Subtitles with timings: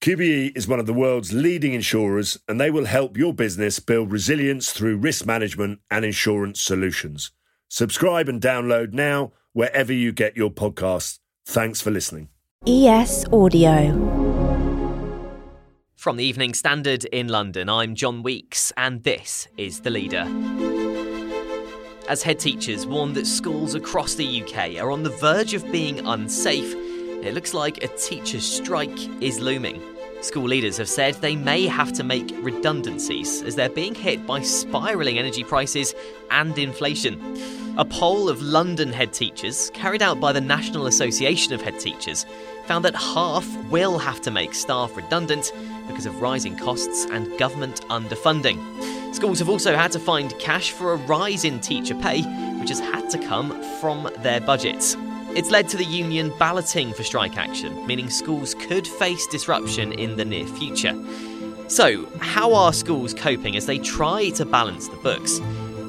[0.00, 4.12] QBE is one of the world's leading insurers and they will help your business build
[4.12, 7.32] resilience through risk management and insurance solutions.
[7.68, 11.18] Subscribe and download now wherever you get your podcasts.
[11.46, 12.28] Thanks for listening.
[12.64, 14.16] ES Audio.
[15.96, 20.28] From the Evening Standard in London, I'm John Weeks, and this is The Leader.
[22.08, 26.06] As head teachers warn that schools across the UK are on the verge of being
[26.06, 26.76] unsafe,
[27.22, 29.82] it looks like a teacher's strike is looming.
[30.20, 34.40] School leaders have said they may have to make redundancies as they're being hit by
[34.40, 35.94] spiralling energy prices
[36.30, 37.36] and inflation.
[37.78, 42.26] A poll of London head teachers, carried out by the National Association of Head Teachers,
[42.66, 45.52] found that half will have to make staff redundant
[45.86, 48.58] because of rising costs and government underfunding.
[49.14, 52.22] Schools have also had to find cash for a rise in teacher pay,
[52.58, 54.96] which has had to come from their budgets.
[55.36, 60.16] It's led to the union balloting for strike action, meaning schools could face disruption in
[60.16, 60.96] the near future.
[61.68, 65.38] So, how are schools coping as they try to balance the books?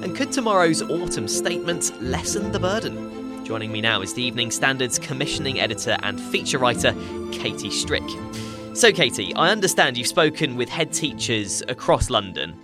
[0.01, 3.45] And could tomorrow's autumn statement lessen the burden?
[3.45, 6.93] Joining me now is the Evening Standard's commissioning editor and feature writer,
[7.31, 8.03] Katie Strick.
[8.73, 12.59] So, Katie, I understand you've spoken with head teachers across London.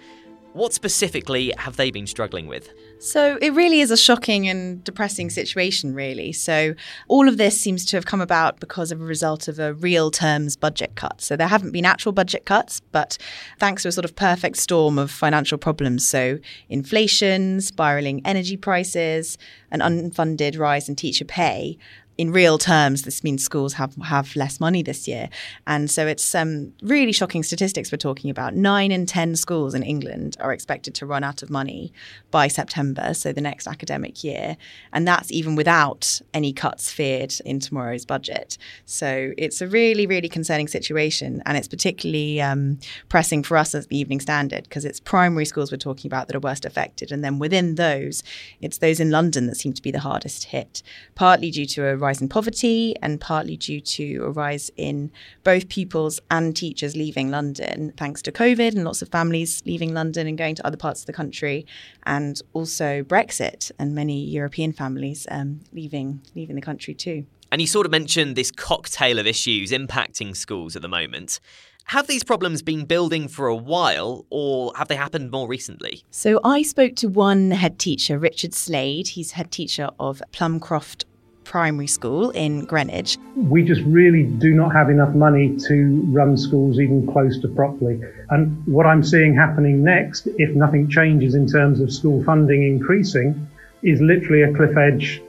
[0.53, 2.73] What specifically have they been struggling with?
[2.99, 6.31] So it really is a shocking and depressing situation, really.
[6.31, 6.73] So
[7.07, 10.09] all of this seems to have come about because of a result of a real
[10.09, 11.21] terms budget cut.
[11.21, 13.17] So there haven't been actual budget cuts, but
[13.59, 16.07] thanks to a sort of perfect storm of financial problems.
[16.07, 16.39] So
[16.69, 19.37] inflation, spiraling energy prices,
[19.71, 21.77] an unfunded rise in teacher pay,
[22.17, 25.29] in real terms, this means schools have have less money this year,
[25.67, 28.55] and so it's um, really shocking statistics we're talking about.
[28.55, 31.91] Nine in ten schools in England are expected to run out of money
[32.31, 34.55] by September, so the next academic year,
[34.93, 38.57] and that's even without any cuts feared in tomorrow's budget.
[38.85, 43.87] So it's a really, really concerning situation, and it's particularly um, pressing for us as
[43.87, 47.25] the Evening Standard because it's primary schools we're talking about that are worst affected, and
[47.25, 48.23] then within those,
[48.61, 50.81] it's those in London that seem to be the hardest hit,
[51.13, 55.11] partly due to a rise in poverty and partly due to a rise in
[55.43, 60.27] both pupils and teachers leaving London thanks to COVID and lots of families leaving London
[60.27, 61.65] and going to other parts of the country,
[62.03, 67.25] and also Brexit and many European families um, leaving leaving the country too.
[67.51, 71.39] And you sort of mentioned this cocktail of issues impacting schools at the moment.
[71.89, 76.03] Have these problems been building for a while or have they happened more recently?
[76.09, 79.09] So I spoke to one head teacher, Richard Slade.
[79.09, 81.05] He's head teacher of Plumcroft
[81.45, 83.17] primary school in Greenwich.
[83.35, 88.01] We just really do not have enough money to run schools even close to properly.
[88.29, 93.47] And what I'm seeing happening next, if nothing changes in terms of school funding increasing,
[93.83, 95.21] is literally a cliff edge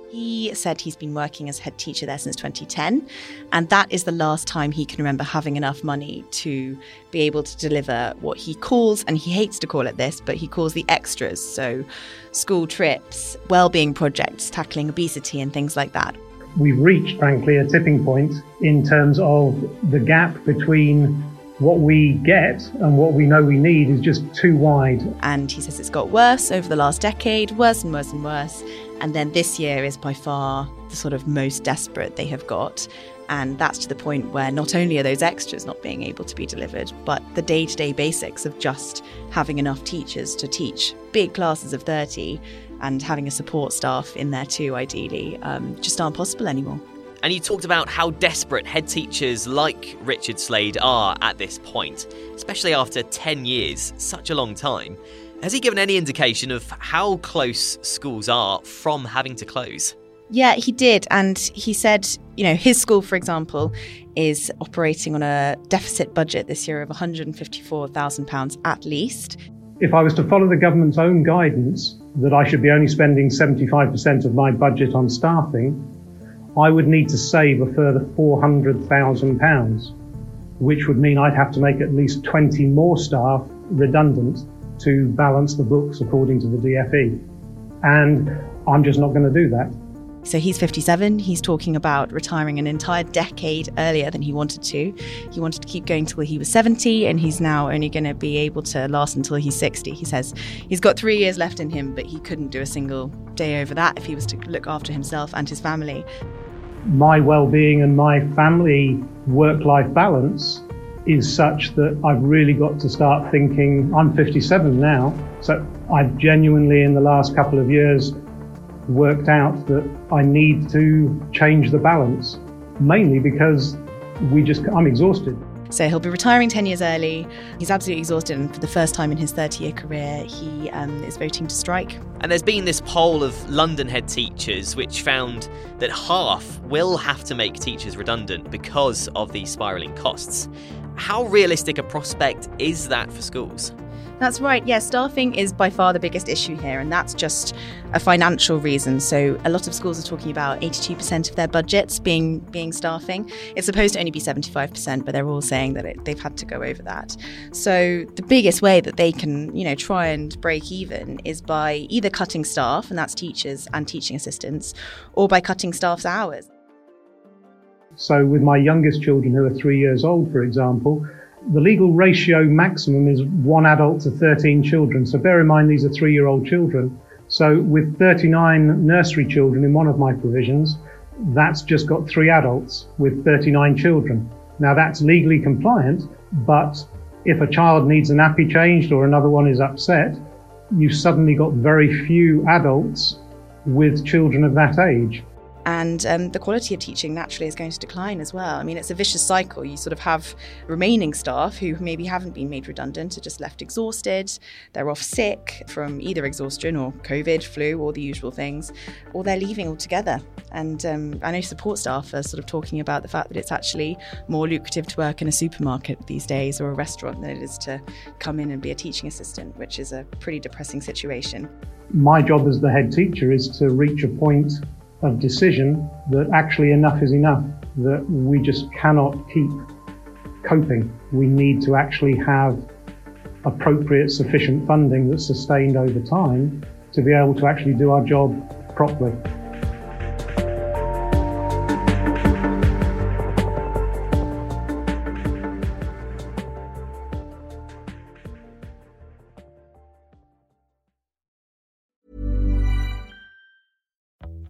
[0.54, 3.06] said he's been working as head teacher there since 2010,
[3.52, 6.78] and that is the last time he can remember having enough money to
[7.10, 10.36] be able to deliver what he calls, and he hates to call it this, but
[10.36, 11.44] he calls the extras.
[11.44, 11.84] So,
[12.32, 16.16] school trips, well-being projects, tackling obesity, and things like that.
[16.56, 21.22] We've reached, frankly, a tipping point in terms of the gap between
[21.58, 25.02] what we get and what we know we need is just too wide.
[25.20, 28.62] And he says it's got worse over the last decade, worse and worse and worse.
[29.00, 32.86] And then this year is by far the sort of most desperate they have got.
[33.28, 36.36] And that's to the point where not only are those extras not being able to
[36.36, 40.94] be delivered, but the day to day basics of just having enough teachers to teach
[41.12, 42.40] big classes of 30
[42.82, 46.80] and having a support staff in there too, ideally, um, just aren't possible anymore.
[47.26, 52.06] And you talked about how desperate head teachers like Richard Slade are at this point,
[52.36, 54.96] especially after 10 years, such a long time.
[55.42, 59.96] Has he given any indication of how close schools are from having to close?
[60.30, 61.08] Yeah, he did.
[61.10, 63.72] And he said, you know, his school, for example,
[64.14, 69.36] is operating on a deficit budget this year of £154,000 at least.
[69.80, 73.30] If I was to follow the government's own guidance, that I should be only spending
[73.30, 75.95] 75% of my budget on staffing,
[76.58, 79.92] I would need to save a further £400,000,
[80.58, 84.38] which would mean I'd have to make at least 20 more staff redundant
[84.80, 87.20] to balance the books according to the DFE.
[87.82, 88.30] And
[88.66, 89.70] I'm just not going to do that.
[90.26, 91.20] So he's 57.
[91.20, 94.92] He's talking about retiring an entire decade earlier than he wanted to.
[95.30, 98.14] He wanted to keep going till he was 70, and he's now only going to
[98.14, 99.92] be able to last until he's 60.
[99.92, 100.34] He says
[100.68, 103.06] he's got three years left in him, but he couldn't do a single
[103.36, 106.04] day over that if he was to look after himself and his family.
[106.84, 110.62] My well being and my family work life balance
[111.06, 113.92] is such that I've really got to start thinking.
[113.94, 118.12] I'm 57 now, so I've genuinely, in the last couple of years,
[118.88, 122.38] worked out that I need to change the balance,
[122.80, 123.76] mainly because
[124.32, 125.36] we just, I'm exhausted.
[125.70, 127.26] So he'll be retiring 10 years early.
[127.58, 131.02] He's absolutely exhausted, and for the first time in his 30 year career, he um,
[131.04, 131.98] is voting to strike.
[132.20, 135.48] And there's been this poll of London head teachers which found
[135.78, 140.48] that half will have to make teachers redundant because of these spiralling costs.
[140.96, 143.72] How realistic a prospect is that for schools?
[144.18, 144.66] That's right.
[144.66, 147.54] Yeah, staffing is by far the biggest issue here, and that's just
[147.92, 148.98] a financial reason.
[148.98, 153.30] So a lot of schools are talking about 82% of their budgets being being staffing.
[153.56, 156.46] It's supposed to only be 75%, but they're all saying that it, they've had to
[156.46, 157.14] go over that.
[157.52, 161.86] So the biggest way that they can, you know, try and break even is by
[161.90, 164.72] either cutting staff, and that's teachers and teaching assistants,
[165.12, 166.50] or by cutting staff's hours.
[167.96, 171.06] So with my youngest children who are three years old, for example,
[171.52, 175.06] the legal ratio maximum is one adult to 13 children.
[175.06, 176.98] So bear in mind these are three year old children.
[177.28, 180.78] So with 39 nursery children in one of my provisions,
[181.34, 184.30] that's just got three adults with 39 children.
[184.58, 186.02] Now that's legally compliant,
[186.46, 186.76] but
[187.24, 190.16] if a child needs a nappy changed or another one is upset,
[190.76, 193.18] you've suddenly got very few adults
[193.66, 195.22] with children of that age
[195.66, 198.54] and um, the quality of teaching naturally is going to decline as well.
[198.54, 199.64] I mean, it's a vicious cycle.
[199.64, 200.36] You sort of have
[200.68, 204.30] remaining staff who maybe haven't been made redundant, are just left exhausted,
[204.72, 208.72] they're off sick from either exhaustion or COVID, flu, or the usual things,
[209.12, 210.20] or they're leaving altogether.
[210.52, 213.50] And um, I know support staff are sort of talking about the fact that it's
[213.50, 213.98] actually
[214.28, 217.58] more lucrative to work in a supermarket these days or a restaurant than it is
[217.58, 217.82] to
[218.20, 221.48] come in and be a teaching assistant, which is a pretty depressing situation.
[221.90, 224.52] My job as the head teacher is to reach a point
[225.02, 227.44] of decision that actually enough is enough,
[227.78, 229.50] that we just cannot keep
[230.44, 230.92] coping.
[231.12, 232.58] We need to actually have
[233.44, 238.74] appropriate, sufficient funding that's sustained over time to be able to actually do our job
[238.74, 239.12] properly.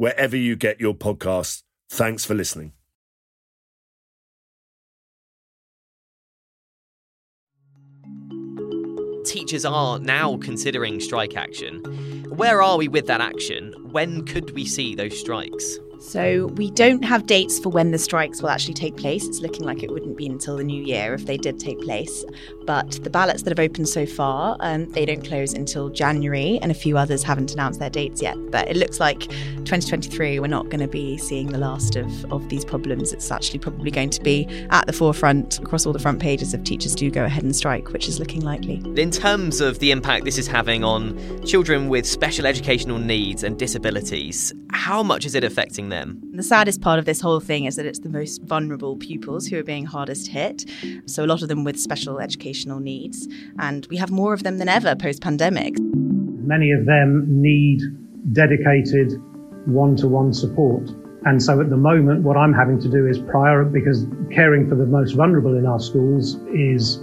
[0.00, 1.62] wherever you get your podcasts.
[1.90, 2.72] Thanks for listening.
[9.26, 11.84] Teachers are now considering strike action.
[12.30, 13.74] Where are we with that action?
[13.92, 15.78] When could we see those strikes?
[16.00, 19.26] So we don't have dates for when the strikes will actually take place.
[19.28, 22.24] It's looking like it wouldn't be until the new year if they did take place.
[22.64, 26.70] But the ballots that have opened so far, um, they don't close until January, and
[26.70, 28.36] a few others haven't announced their dates yet.
[28.50, 32.48] But it looks like 2023, we're not going to be seeing the last of, of
[32.48, 33.12] these problems.
[33.12, 36.64] It's actually probably going to be at the forefront across all the front pages if
[36.64, 38.82] teachers do go ahead and strike, which is looking likely.
[38.96, 43.58] In terms of the impact this is having on children with special educational needs and
[43.58, 46.20] disabilities, how much is it affecting them.
[46.32, 49.58] The saddest part of this whole thing is that it's the most vulnerable pupils who
[49.58, 50.64] are being hardest hit.
[51.06, 53.28] So, a lot of them with special educational needs.
[53.58, 55.74] And we have more of them than ever post pandemic.
[55.78, 57.82] Many of them need
[58.32, 59.12] dedicated
[59.66, 60.88] one-to-one support.
[61.26, 64.74] And so at the moment, what I'm having to do is prior, because caring for
[64.74, 66.98] the most vulnerable in our schools is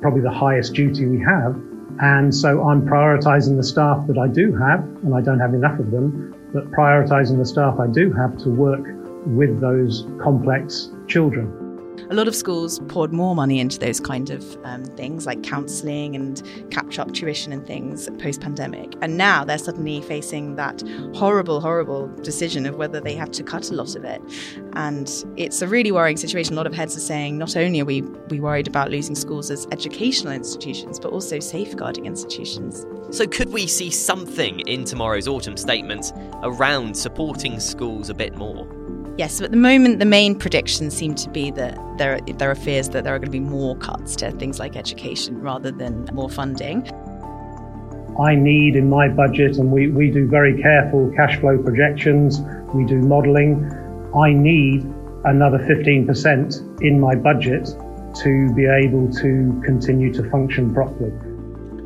[0.00, 1.54] probably the highest duty we have.
[2.00, 5.78] And so I'm prioritizing the staff that I do have, and I don't have enough
[5.78, 8.84] of them, but prioritizing the staff I do have to work
[9.26, 11.61] with those complex children
[12.10, 16.14] a lot of schools poured more money into those kind of um, things like counselling
[16.14, 18.94] and catch up tuition and things post pandemic.
[19.00, 20.82] And now they're suddenly facing that
[21.14, 24.20] horrible, horrible decision of whether they have to cut a lot of it.
[24.74, 26.54] And it's a really worrying situation.
[26.54, 29.50] A lot of heads are saying not only are we, we worried about losing schools
[29.50, 32.86] as educational institutions, but also safeguarding institutions.
[33.10, 38.66] So, could we see something in tomorrow's autumn statement around supporting schools a bit more?
[39.18, 42.54] Yes, so at the moment, the main predictions seem to be that there, there are
[42.54, 46.08] fears that there are going to be more cuts to things like education rather than
[46.14, 46.88] more funding.
[48.18, 52.40] I need in my budget, and we, we do very careful cash flow projections,
[52.74, 53.70] we do modelling.
[54.16, 54.84] I need
[55.24, 57.66] another 15% in my budget
[58.22, 61.12] to be able to continue to function properly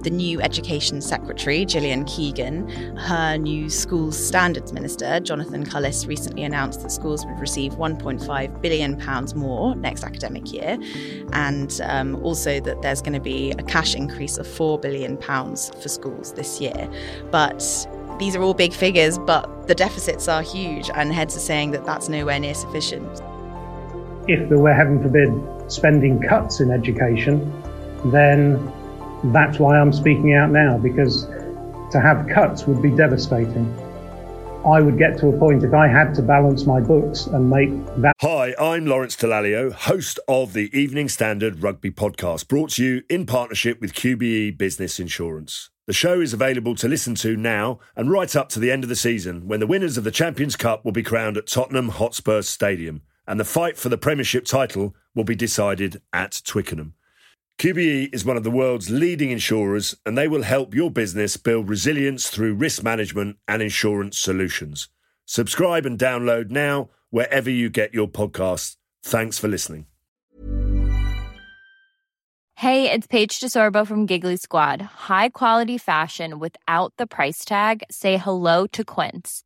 [0.07, 6.83] the new Education Secretary, Gillian Keegan, her new Schools Standards Minister, Jonathan Gullis, recently announced
[6.83, 9.03] that schools would receive £1.5 billion
[9.35, 10.79] more next academic year,
[11.33, 15.89] and um, also that there's going to be a cash increase of £4 billion for
[15.89, 16.89] schools this year.
[17.33, 17.59] But
[18.21, 21.85] these are all big figures, but the deficits are huge, and heads are saying that
[21.85, 23.11] that's nowhere near sufficient.
[24.29, 25.33] If there were, heaven forbid,
[25.69, 27.41] spending cuts in education,
[28.13, 28.73] then
[29.25, 31.27] that's why I'm speaking out now, because
[31.91, 33.75] to have cuts would be devastating.
[34.67, 37.71] I would get to a point if I had to balance my books and make
[37.99, 38.13] that.
[38.21, 43.27] Hi, I'm Lawrence Dallaglio, host of the Evening Standard Rugby Podcast, brought to you in
[43.27, 45.71] partnership with QBE Business Insurance.
[45.87, 48.89] The show is available to listen to now and right up to the end of
[48.89, 52.43] the season when the winners of the Champions Cup will be crowned at Tottenham Hotspur
[52.43, 56.95] Stadium and the fight for the Premiership title will be decided at Twickenham.
[57.59, 61.71] QBE is one of the world's leading insurers, and they will help your business build
[61.71, 64.89] resilience through risk management and insurance solutions.
[65.25, 68.77] Subscribe and download now wherever you get your podcasts.
[69.03, 69.87] Thanks for listening.
[72.57, 74.83] Hey, it's Paige DeSorbo from Giggly Squad.
[74.83, 77.85] High quality fashion without the price tag?
[77.91, 79.46] Say hello to Quince.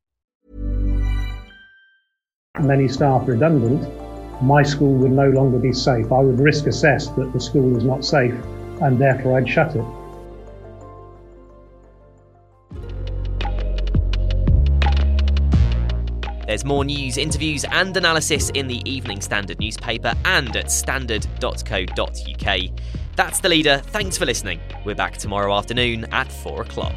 [2.59, 3.87] many staff redundant,
[4.41, 6.11] my school would no longer be safe.
[6.11, 8.33] I would risk assess that the school is not safe
[8.81, 9.85] and therefore I'd shut it.
[16.45, 22.59] There's more news, interviews, and analysis in the Evening Standard newspaper and at standard.co.uk.
[23.15, 23.77] That's the leader.
[23.85, 24.59] Thanks for listening.
[24.83, 26.95] We're back tomorrow afternoon at 4 o'clock.